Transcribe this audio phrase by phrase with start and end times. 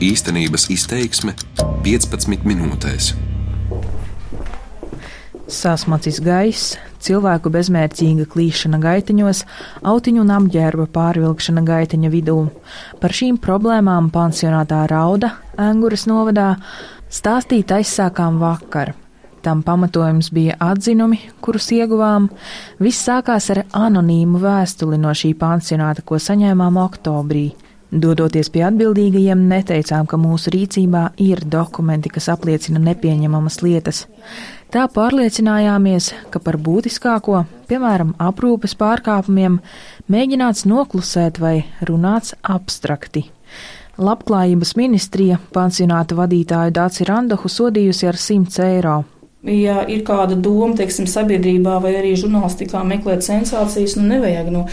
[0.00, 1.34] Īstenības izteiksme
[1.84, 3.10] 15 minūtēs.
[5.44, 9.44] Sasmacis gaiss, cilvēku bezmērķīga klīšana gaitiņos,
[9.92, 12.38] autiņu un apģērba pārvilkšana gaitiņa vidū.
[12.96, 16.54] Par šīm problēmām pansionātā rauda Anguras novadā
[17.12, 18.94] stāstīt aizsākām vakar.
[19.44, 22.32] Tam pamatojums bija atzinumi, kurus ieguvām.
[22.80, 27.50] Viss sākās ar anonīmu vēstuli no šī pansionāta, ko saņēmām oktobrī.
[27.90, 34.04] Dodoties pie atbildīgajiem, neteicām, ka mūsu rīcībā ir dokumenti, kas apliecina nepieņemamas lietas.
[34.70, 39.58] Tā pārliecinājāmies, ka par būtiskāko, piemēram, aprūpes pārkāpumiem,
[40.06, 43.26] mēģināts noklusēt vai runāts abstrakti.
[43.98, 49.00] Labklājības ministrija pansionāta vadītāju Dāci Randohu sodījusi ar 100 eiro
[49.46, 54.50] Ja ir kāda doma, teiksim, sabiedrībā vai arī žurnālistikā meklēt sensācijas, nu nevajag.
[54.52, 54.66] Nu,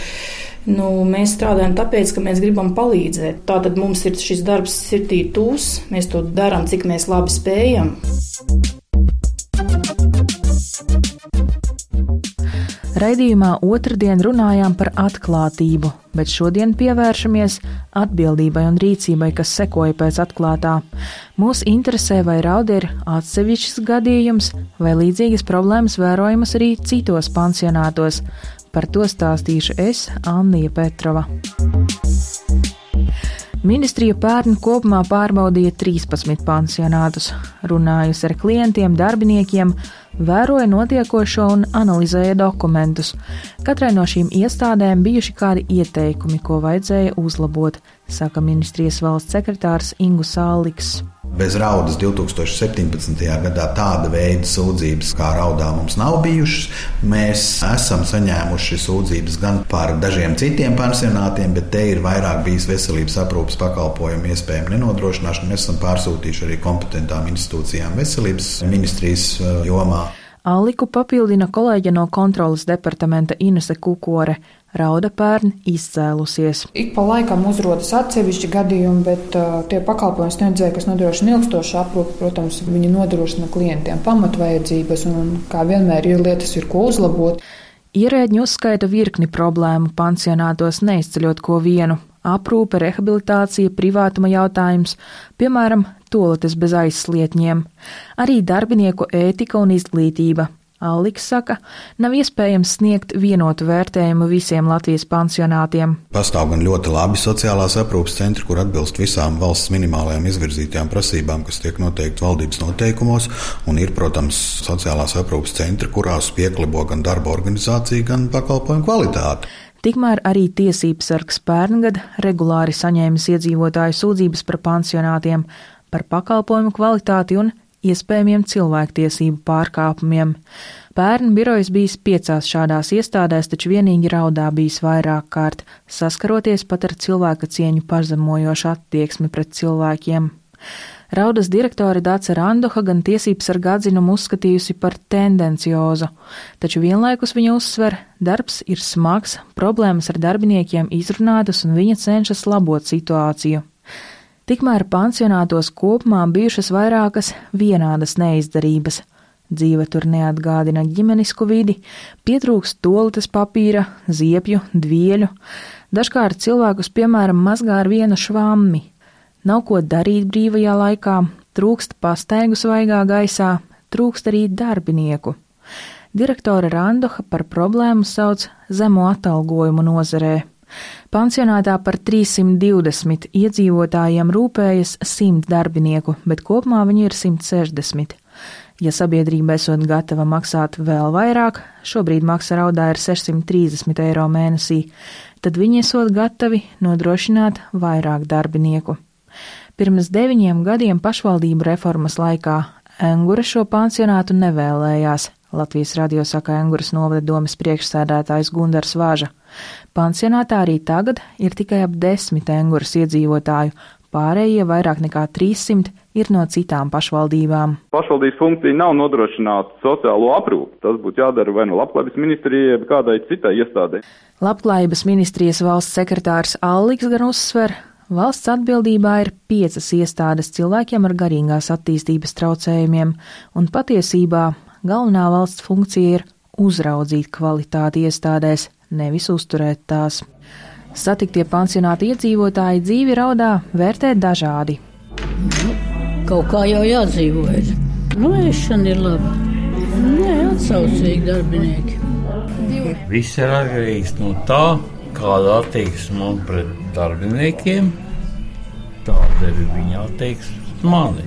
[0.68, 3.46] nu, mēs strādājam tāpēc, ka mēs gribam palīdzēt.
[3.48, 7.94] Tātad mums ir šis darbs sirdī tūs, mēs to darām, cik mēs labi spējam.
[13.08, 17.54] Raidījumā otrdien runājām par atklātību, bet šodien pievēršamies
[17.96, 20.74] atbildībai un rīcībai, kas sekoja pēc atklātā.
[21.40, 28.20] Mūs interesē, vai rauda ir atsevišķs gadījums, vai līdzīgas problēmas vērojamas arī citos pansionātos.
[28.76, 31.24] Par to stāstīšu es, Anija Petrova.
[33.64, 37.32] Ministrija pērn kopumā pārbaudīja 13 pansionātus,
[37.66, 39.72] runājusi ar klientiem, darbiniekiem,
[40.18, 43.14] vēroja notiekošo un analizēja dokumentus.
[43.66, 50.26] Katrai no šīm iestādēm bijuši kādi ieteikumi, ko vajadzēja uzlabot, saka ministrijas valsts sekretārs Ingu
[50.26, 50.98] Sāliks.
[51.36, 53.20] Bez raudas 2017.
[53.44, 56.68] gadā tāda veida sūdzības kā raudā mums nav bijušas.
[57.06, 63.18] Mēs esam saņēmuši sūdzības gan par dažiem citiem pensionātiem, bet te ir vairāk bijis veselības
[63.24, 65.50] aprūpas pakalpojumu iespējamu nenodrošināšana.
[65.52, 70.08] Mēs esam pārsūtījuši arī kompetentām institūcijām veselības ministrijas uh, jomā.
[70.48, 74.38] Aliku papildina kolēģe no kontrolas departamenta Inese Kukore.
[74.76, 76.66] Rauda pērn izcēlusies.
[76.76, 82.18] Ik pa laikam uzrodas atsevišķi gadījumi, bet uh, tie pakalpojumi sniedzēji, kas nodrošina ilgstošu aprūpi,
[82.18, 87.40] protams, viņi nodrošina klientiem pamatvajadzības, un kā vienmēr ir lietas, ir ko uzlabot.
[87.96, 91.96] Ierēģi uzskaita virkni problēmu pansionātos, neizceļot ko vienu-
[92.36, 94.98] aprūpe, rehabilitācija, privātuma jautājums,
[95.40, 97.64] piemēram, toaletes bez aizslietņiem,
[98.20, 101.56] arī darbinieku ētika un izglītība, Alliks saka,
[101.98, 105.96] nav iespējams sniegt vienotu vērtējumu visiem Latvijas pansionātiem.
[106.14, 111.58] Pastāv gan ļoti labi sociālās aprūpas centri, kur atbilst visām valsts minimālajām izvirzītajām prasībām, kas
[111.64, 113.26] tiek noteikti valdības noteikumos,
[113.66, 119.50] un ir, protams, sociālās aprūpas centri, kurās pieklibo gan darba organizācija, gan pakalpojumu kvalitāte.
[119.82, 125.48] Tikmēr arī tiesības sargs pērngad regulāri saņēmis iedzīvotāju sūdzības par pansionātiem,
[125.90, 127.50] par pakalpojumu kvalitāti un
[127.86, 130.34] iespējamiem cilvēktiesību pārkāpumiem.
[130.98, 136.96] Pērn birojas bijis piecās šādās iestādēs, taču vienīgi raudā bijis vairāk kārt, saskaroties pat ar
[136.98, 140.30] cilvēka cieņu pazemojošu attieksmi pret cilvēkiem.
[141.08, 146.10] Raudas direktore Dāca Randoha gan tiesības ar gadzinumu uzskatījusi par tendenciozu,
[146.60, 152.84] taču vienlaikus viņa uzsver, darbs ir smags, problēmas ar darbiniekiem izrunātas un viņa cenšas labot
[152.84, 153.62] situāciju.
[154.48, 159.02] Tikmēr pansionātos kopumā bijušas vairākas vienādas neizdarības.
[159.52, 161.74] Dzīve tur neatgādina ģimenisku vidi,
[162.24, 165.28] pietrūkst tolitas papīra, ziepju, dvieļu.
[165.92, 168.86] Dažkārt cilvēkus, piemēram, mazgā ar vienu švammi.
[169.44, 171.20] Nav ko darīt brīvajā laikā,
[171.52, 173.58] trūkst pastaigu svaigā gaisā,
[173.92, 175.36] trūkst arī darbinieku.
[176.16, 180.38] Direktore Randoha par problēmu sauc zemo atalgojumu nozarē.
[181.14, 188.16] Pansionātā par 320 iedzīvotājiem rūpējas 100 darbinieku, bet kopumā viņi ir 160.
[188.78, 194.84] Ja sabiedrība esot gatava maksāt vēl vairāk, šobrīd maksa raudā ir 630 eiro mēnesī,
[195.42, 198.94] tad viņi esot gatavi nodrošināt vairāk darbinieku.
[199.78, 202.60] Pirms deviņiem gadiem pašvaldību reformas laikā
[202.98, 209.30] Engura šo pansionātu nevēlējās, Latvijas radio saka Enguras novada domas priekšsēdētājs Gundars Vāža.
[209.96, 213.74] Pansionātā arī tagad ir tikai ap desmit Enguras iedzīvotāju,
[214.14, 217.76] pārējie vairāk nekā 300 ir no citām pašvaldībām.
[217.94, 220.80] Pašvaldības funkcija nav nodrošināt sociālo aprūpu.
[220.84, 224.02] Tas būtu jādara vai no Labklājības ministrijai, vai kādai citai iestādē.
[224.44, 227.76] Labklājības ministrijas valsts sekretārs Alliks gan uzsver,
[228.08, 233.10] Valsts atbildībā ir piecas iestādes cilvēkiem ar garīgās attīstības traucējumiem,
[233.52, 234.44] un patiesībā
[234.80, 236.24] galvenā valsts funkcija ir
[236.56, 240.22] uzraudzīt kvalitāti iestādēs, nevis uzturēt tās.
[240.98, 244.78] Satiktie pansionāta iedzīvotāji dzīvi raudā vērtē dažādi.
[245.18, 245.74] Nu,
[246.28, 247.74] kaut kā jau jādzīvojas.
[248.18, 249.34] Nu, ēšana ir laba.
[249.98, 251.98] Nē, atsaucīgi darbinieki.
[253.10, 254.78] Viss ir atkarīgs no tā,
[255.16, 257.92] kāda attieksme man pret darbiniekiem,
[259.06, 261.24] tāda ir viņa attieksme mani.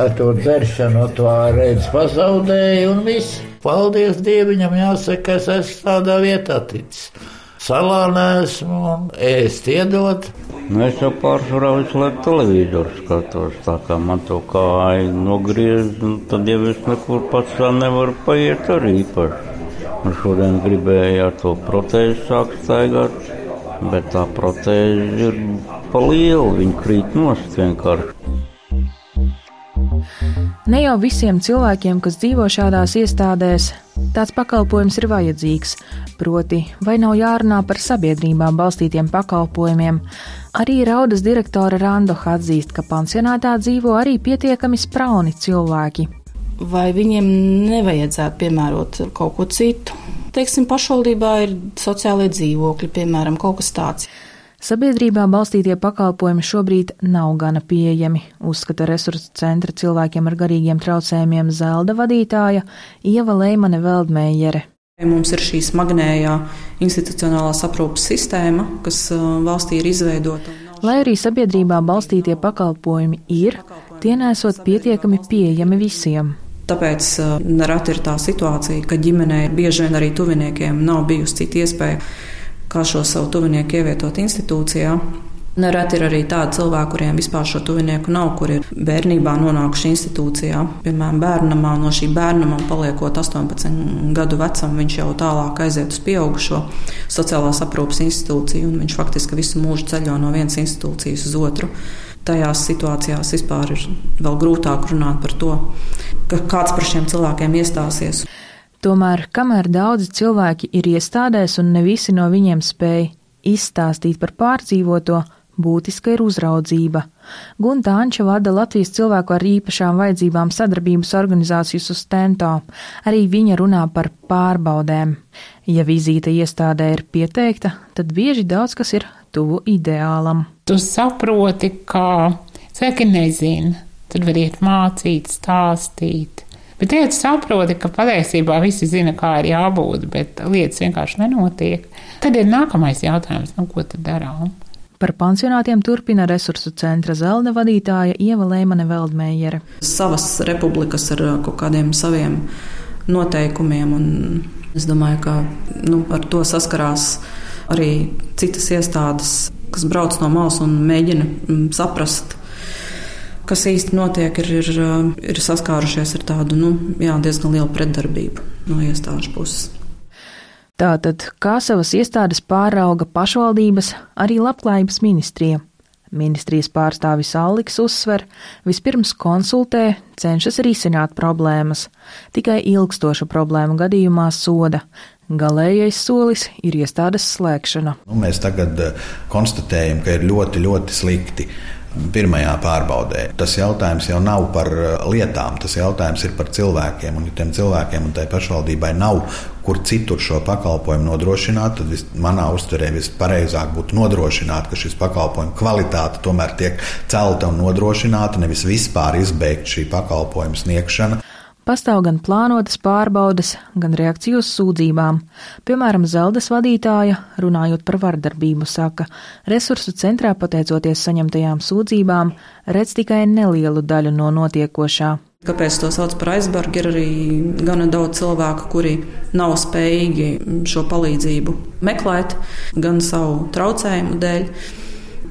[0.00, 3.51] Ar to dzeršanu to reizi pazaudēju, un viss.
[3.62, 7.12] Paldies Dievam, jāsaka, es esmu tādā vietā ticis.
[7.62, 10.24] Salā nesmu un ēst iedot.
[10.66, 13.54] Nu, es jau pārsvarā visu laiku televizoru skatos.
[13.62, 18.66] Tā kā man to kāju nogriež, nu, tad jau es nekur pats tā nevaru paiet
[18.78, 19.54] arī īpaši.
[20.02, 23.30] Un šodien gribēju ar to protēzi sākt staigāt,
[23.92, 25.38] bet tā protēze ir
[25.94, 28.21] pa lielu, viņa krīt nost vienkārši.
[30.70, 33.64] Ne jau visiem cilvēkiem, kas dzīvo šādās iestādēs,
[34.14, 35.72] tāds pakalpojums ir vajadzīgs.
[36.20, 39.98] Proti, vai nav jārunā par sabiedrībā balstītiem pakalpojumiem.
[40.62, 46.06] Arī Raudas direktore Randoha atzīst, ka pansionātā dzīvo arī pietiekami sprauni cilvēki.
[46.70, 47.26] Vai viņiem
[47.66, 49.98] nevajadzētu piemērot kaut ko citu?
[50.32, 54.12] Teiksim, pašvaldībā ir sociālie dzīvokļi, piemēram, kaut kas tāds.
[54.62, 61.96] Sabiedrībā balstītie pakalpojumi šobrīd nav gana pieejami, uzskata resursu centra cilvēkiem ar garīgiem traucējumiem Zelda
[61.98, 62.62] vadītāja
[63.02, 64.62] Ieva Leimane Veldmējere.
[65.02, 66.36] Mums ir šī smagnējā
[66.86, 69.08] institucionālās aprūpas sistēma, kas
[69.42, 70.54] valstī ir izveidota.
[70.86, 73.58] Lai arī sabiedrībā balstītie pakalpojumi ir,
[73.98, 76.36] tie nesot pietiekami pieejami visiem.
[76.70, 81.98] Tāpēc nereti ir tā situācija, ka ģimenei bieži vien arī tuviniekiem nav bijusi cita iespēja
[82.72, 84.96] kā šo savu tuvinieku ievietot institūcijā.
[85.52, 90.62] Nereti ir arī tādi cilvēki, kuriem vispār šo tuvinieku nav, kur ir bērnībā nonākuši institūcijā.
[90.86, 96.62] Piemēram, bērnamā no šī bērnamā paliekot 18 gadu vecam, viņš jau tālāk aiziet uz pieaugušo
[97.12, 101.68] sociālās aprūpas institūciju, un viņš faktiski visu mūžu ceļo no vienas institūcijas uz otru.
[102.24, 103.84] Tajās situācijās vispār ir
[104.24, 105.56] vēl grūtāk runāt par to,
[106.32, 108.24] ka kāds par šiem cilvēkiem iestāsies.
[108.82, 113.04] Tomēr, kamēr daudzi cilvēki ir iestādēs un ne visi no viņiem spēj
[113.46, 115.20] izstāstīt par pārdzīvoto,
[115.62, 117.04] būtiska ir uzraudzība.
[117.62, 122.50] Gunta Anča vada Latvijas cilvēku ar īpašām vajadzībām sadarbības organizāciju Sustento.
[123.06, 125.14] Arī viņa runā par pārbaudēm.
[125.70, 130.48] Ja vizīte iestādē ir pieteikta, tad bieži daudz kas ir tuvu ideālam.
[130.66, 132.32] Tu saproti, ka
[132.74, 133.76] cilvēki nezina,
[134.10, 136.48] tad var iet mācīt, stāstīt.
[136.82, 141.84] Bet tu saproti, ka patiesībā visi zina, kā ir jābūt, bet lietas vienkārši nenotiek,
[142.24, 144.50] tad ir nākamais jautājums, nu, ko tad darām?
[144.98, 149.62] Par pansionātiem turpina resursu centra zelta vadītāja Ieva Lēmane Veldmējere.
[149.78, 152.40] Savas republikas ar kaut kādiem saviem
[153.06, 155.38] noteikumiem, un es domāju, ka
[155.86, 157.12] nu, ar to saskarās
[157.70, 157.92] arī
[158.42, 159.36] citas iestādes,
[159.70, 162.34] kas brauc no malas un mēģina mm, saprast,
[163.48, 164.70] kas īsti notiek, ir, ir,
[165.34, 166.72] ir saskārušies ar tādu nu,
[167.02, 169.70] jā, diezgan lielu pretdarbību no iestāžu puses.
[170.80, 175.60] Tātad, kā savas iestādes pārauga pašvaldības, arī labklājības ministrija.
[176.12, 178.26] Ministrijas pārstāvis Alliks uzsver,
[178.68, 181.86] vispirms konsultē, cenšas risināt problēmas.
[182.36, 184.82] Tikai ilgstoša problēma gadījumā soda.
[185.32, 187.94] Galējais solis ir iestādes slēgšana.
[188.04, 188.76] Nu, mēs tagad
[189.32, 191.48] konstatējam, ka ir ļoti, ļoti slikti
[192.14, 193.24] pirmajā pārbaudē.
[193.38, 197.18] Tas jautājums jau nav par uh, lietām, tas jautājums ir par cilvēkiem.
[197.18, 199.22] Un, ja tiem cilvēkiem un tai pašvaldībai nav
[199.62, 205.54] kur citur šo pakalpojumu nodrošināt, tad vis, manā uztverē vispareizāk būtu nodrošināt, ka šis pakalpojumu
[205.58, 211.22] kvalitāte tomēr tiek celta un nodrošināta, nevis vispār izbeigt šī pakalpojuma sniegšana.
[211.62, 215.20] Pastāv gan plānotas pārbaudes, gan reakciju uz sūdzībām.
[215.62, 219.06] Piemēram, Zeldes vadītāja, runājot par vardarbību, saka,
[219.46, 222.34] resursu centrā pateicoties saņemtajām sūdzībām,
[222.66, 225.12] redz tikai nelielu daļu no notiekošā.
[225.46, 226.82] Kāpēc to sauc par aizbargu?
[226.82, 227.06] Ir arī
[227.62, 228.98] gana daudz cilvēku, kuri
[229.38, 232.36] nav spējīgi šo palīdzību meklēt,
[232.74, 234.48] gan savu traucējumu dēļ.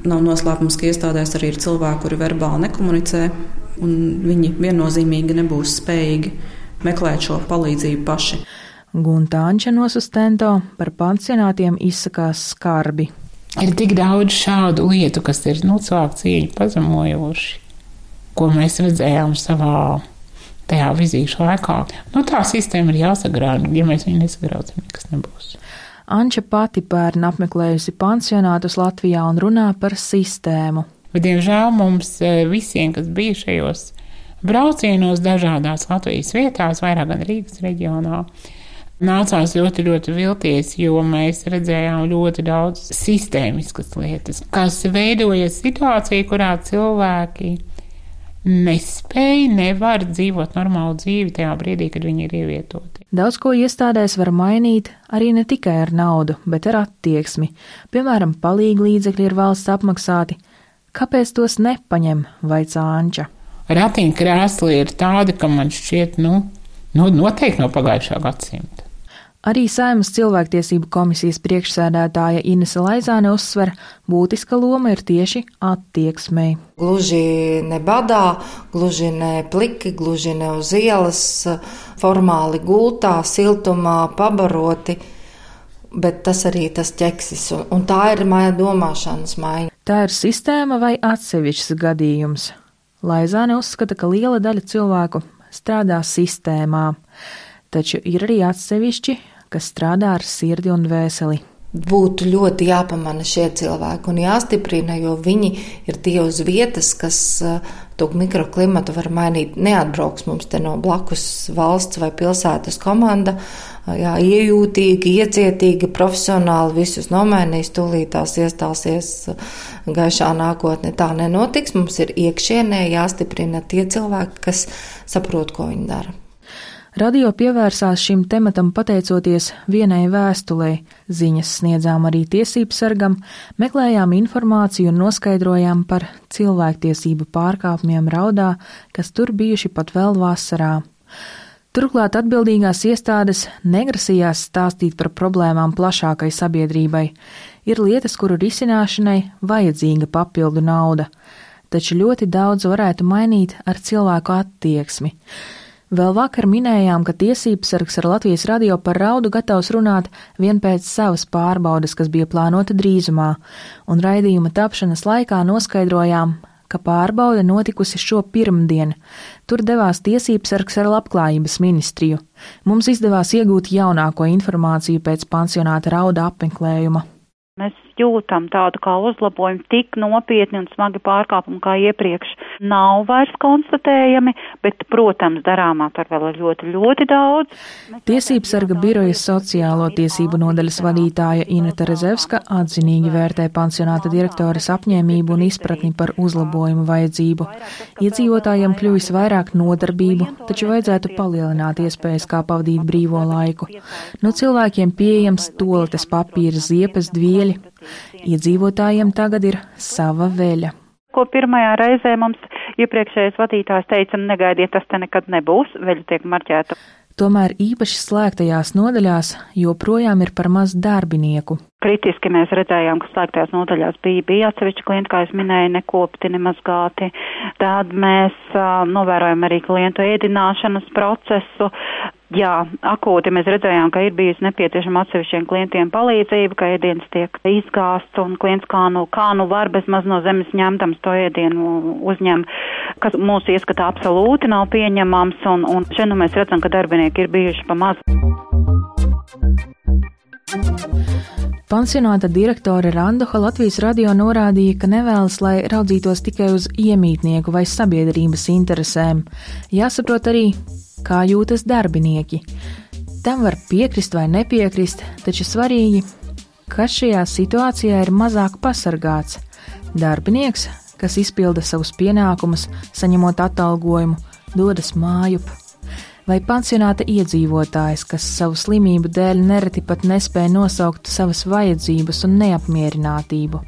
[0.08, 6.34] Nav noslēpums, ka iestādēs arī ir cilvēki, kuri verbāli nekomunicē, un viņi viennozīmīgi nebūs spējīgi
[6.86, 8.42] meklēt šo palīdzību paši.
[8.92, 13.08] Guntāņša no Sustento par pansionātiem izsakās skarbi.
[13.60, 17.60] Ir tik daudz šādu lietu, kas ir nu, cilvēku cieņu pazemojoši,
[18.36, 20.02] ko mēs redzējām savā
[20.72, 21.78] tajā vizīšu laikā.
[22.16, 25.56] Nu, tā sistēma ir jāsagrauj, ja mēs viņu nesagrausim, nekas nebūs.
[26.12, 30.84] Anča pati pērn apmeklējusi pansionātus Latvijā un runā par sistēmu.
[31.12, 33.92] Bet, diemžēl mums e, visiem, kas bija šajos
[34.48, 38.24] braucienos dažādās Latvijas vietās, vairāk gan Rīgas reģionā,
[39.02, 46.56] nācās ļoti, ļoti vilties, jo mēs redzējām ļoti daudz sistēmiskas lietas, kas veidoja situāciju, kurā
[46.66, 47.58] cilvēki
[48.48, 53.06] nespēja, nevar dzīvot normālu dzīvi tajā brīdī, kad viņi ir ievietoti.
[53.14, 57.52] Daudz ko iestādēs var mainīt arī ne tikai ar naudu, bet ar attieksmi.
[57.94, 60.40] Piemēram, palīgi līdzekļi ir valsts apmaksāti.
[60.92, 63.28] Kāpēc tos nepaņem, vai cāņķa?
[63.72, 66.42] Ratiņa krēsli ir tādi, ka man šķiet, nu,
[66.98, 68.88] nu noteikti no pagājušā gadsimta.
[69.42, 73.72] Arī Saimas cilvēktiesību komisijas priekšsēdētāja Inese Laizāne uzsver,
[74.12, 76.60] būtiska loma ir tieši attieksmei.
[76.78, 78.36] Gluži ne badā,
[78.76, 81.24] gluži ne pliki, gluži ne uz ielas,
[82.04, 85.00] formāli gultā, siltumā, pabaroti,
[85.90, 89.71] bet tas arī tas ķeksis, un, un tā ir māja domāšanas maiņa.
[89.82, 92.52] Tā ir sistēma vai atsevišķs gadījums?
[93.02, 96.84] Laizāne uzskata, ka liela daļa cilvēku strādā sistēmā,
[97.74, 99.18] taču ir arī atsevišķi,
[99.50, 101.42] kas strādā ar sirdi un dvēseli.
[101.72, 105.52] Būtu ļoti jāpamana šie cilvēki un jāstiprina, jo viņi
[105.88, 109.54] ir tie uz vietas, kas uh, to mikroklimatu var mainīt.
[109.56, 111.24] Neatbrauks mums te no blakus
[111.56, 119.54] valsts vai pilsētas komanda, uh, jā, iejūtīgi, iecietīgi, profesionāli visus nomainīs, tūlīt tās iestāsies uh,
[119.88, 120.92] gaišā nākotnē.
[120.92, 124.66] Tā nenotiks, mums ir iekšienē jāstiprina tie cilvēki, kas
[125.08, 126.12] saprot, ko viņi dara.
[127.00, 130.72] Radio pievērsās šim tematam pateicoties vienai vēstulē,
[131.08, 133.16] ziņas sniedzām arī tiesību sargam,
[133.56, 136.04] meklējām informāciju un noskaidrojām par
[136.36, 138.58] cilvēktiesību pārkāpumiem raudā,
[138.92, 140.82] kas tur bijuši pat vēl vasarā.
[141.72, 147.06] Turklāt atbildīgās iestādes negrasījās stāstīt par problēmām plašākai sabiedrībai.
[147.72, 151.08] Ir lietas, kuru risināšanai vajadzīga papildu nauda,
[151.72, 155.16] taču ļoti daudz varētu mainīt ar cilvēku attieksmi.
[155.92, 160.06] Vēl vakar minējām, ka tiesības sargs ar Latvijas radio par raudu gatavs runāt
[160.40, 163.34] vien pēc savas pārbaudas, kas bija plānota drīzumā,
[163.92, 166.38] un raidījuma tapšanas laikā noskaidrojām,
[166.72, 168.96] ka pārbaude notikusi šo pirmdienu.
[169.52, 172.22] Tur devās tiesības sargs ar labklājības ministriju.
[172.64, 177.04] Mums izdevās iegūt jaunāko informāciju pēc pansionāta rauda apmeklējuma.
[177.60, 184.34] Mēs jūtam tādu kā uzlabojumu, tik nopietni un smagi pārkāpumi kā iepriekš nav vairs konstatējami,
[184.64, 187.64] bet, protams, darāmā tur vēl ir ļoti, ļoti daudz.
[188.08, 195.46] Tiesības sarga birojas sociālo tiesību nodaļas vadītāja Ineta Rezevska atzinīgi vērtē pansionāta direktoras apņēmību un
[195.48, 197.48] izpratni par uzlabojumu vajadzību.
[198.06, 203.68] Iedzīvotājiem kļuvis vairāk nodarbību, taču vajadzētu palielināt iespējas, kā pavadīt brīvo laiku.
[204.22, 207.58] No cilvēkiem pieejams toaletes papīra, ziepes, dvieļi,
[208.22, 210.76] Iedzīvotājiem tagad ir sava veļa.
[211.12, 212.40] Ko pirmajā reizē mums
[212.80, 216.78] iepriekšējais vadītājs teica, negaidiet, tas te nekad nebūs, veļa tiek marķēta.
[217.20, 221.58] Tomēr īpaši slēgtajās nodaļās joprojām ir par maz darbinieku.
[221.84, 227.12] Kritiski mēs redzējām, ka slēgtajās nodaļās bija, bija atsevišķi klienti, kā es minēju, nekopti, nemazgāti.
[227.62, 231.72] Tad mēs uh, novērojam arī klientu ēdināšanas procesu.
[232.32, 232.52] Jā,
[232.88, 238.38] akūti mēs redzējām, ka ir bijusi nepieciešama atsevišķiem klientiem palīdzība, ka ēdiens tiek izgāsts un
[238.40, 242.46] klients kā nu, kā nu var bez maz no zemes ņemtams to ēdienu uzņem,
[243.04, 247.36] kas mūsu ieskatā absolūti nav pieņemams un, un šeit nu mēs redzam, ka darbinieki ir
[247.36, 248.00] bijuši pa maz.
[251.72, 258.44] Pansionāta direktore Randoha Latvijas radio norādīja, ka nevēlas, lai raudzītos tikai uz iemītnieku vai sabiedrības
[258.52, 259.22] interesēm.
[259.72, 260.42] Jāsaprot arī,
[261.08, 262.42] kā jūtas darbinieki.
[263.24, 266.04] Tam var piekrist vai nepiekrist, taču svarīgi,
[266.68, 269.40] kas šajā situācijā ir mazāk pasargāts.
[269.96, 270.68] Darbinieks,
[271.00, 274.20] kas izpilda savus pienākumus, saņemot atalgojumu,
[274.60, 275.48] dodas mājup,
[276.28, 283.62] vai pansionāta iedzīvotājs, kas savu slimību dēļ nereti pat nespēja nosaukt savas vajadzības un neapmierinātību.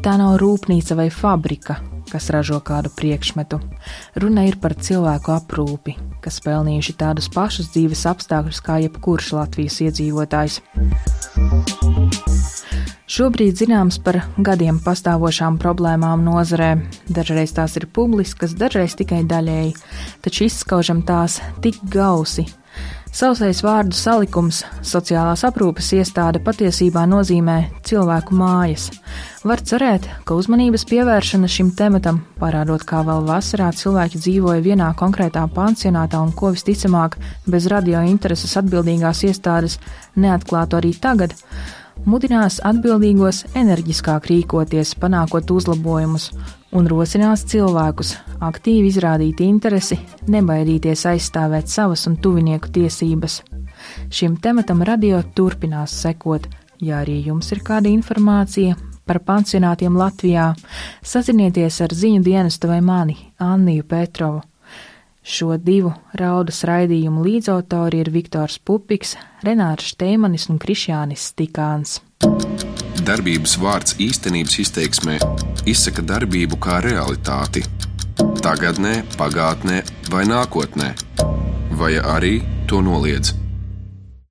[0.00, 1.76] Tā nav rūpnīca vai fabrika,
[2.10, 3.60] kas ražo kādu priekšmetu.
[4.22, 10.60] Runa ir par cilvēku aprūpi, kas pelnījuši tādus pašus dzīves apstākļus kā jebkurš Latvijas iedzīvotājs.
[13.10, 16.76] Šobrīd zināms par gadiem pastāvošām problēmām nozarē.
[17.10, 19.76] Dažreiz tās ir publiskas, dažreiz tikai daļēji,
[20.24, 22.46] taču izskaužam tās tik gausi,
[23.10, 27.56] Sausais vārdu salikums sociālās aprūpes iestāde patiesībā nozīmē
[27.88, 28.84] cilvēku mājas.
[29.42, 35.42] Var cerēt, ka uzmanības pievēršana šim tematam, parādot, kā vēl vasarā cilvēki dzīvoja vienā konkrētā
[35.56, 37.18] pansionātā un ko visticamāk
[37.50, 39.80] bez radio intereses atbildīgās iestādes
[40.14, 41.34] neatklātu arī tagad,
[42.08, 46.30] mudinās atbildīgos enerģiskāk rīkoties, panākot uzlabojumus,
[46.76, 49.98] un rosinās cilvēkus aktīvi izrādīt interesi,
[50.30, 53.40] nebaidīties aizstāvēt savas un tuvinieku tiesības.
[54.12, 56.48] Šim tematam radio turpinās sekot.
[56.80, 58.76] Ja arī jums ir kāda informācija,
[59.10, 60.52] par pansionātiem Latvijā,
[61.02, 64.44] sazinieties ar ziņu dienestu vai mani, Anniju Petrovu.
[65.20, 71.98] Šo divu raudas raidījumu līdzautori ir Viktors Pupiks, Renārs Šteimanis un Krišjānis Stikāns.
[73.04, 75.18] Darbības vārds īstenības izteiksmē
[75.68, 77.64] izsaka darbību kā realitāti
[78.40, 80.90] tagadnē, pagātnē vai nākotnē,
[81.76, 83.34] vai arī to noliedz.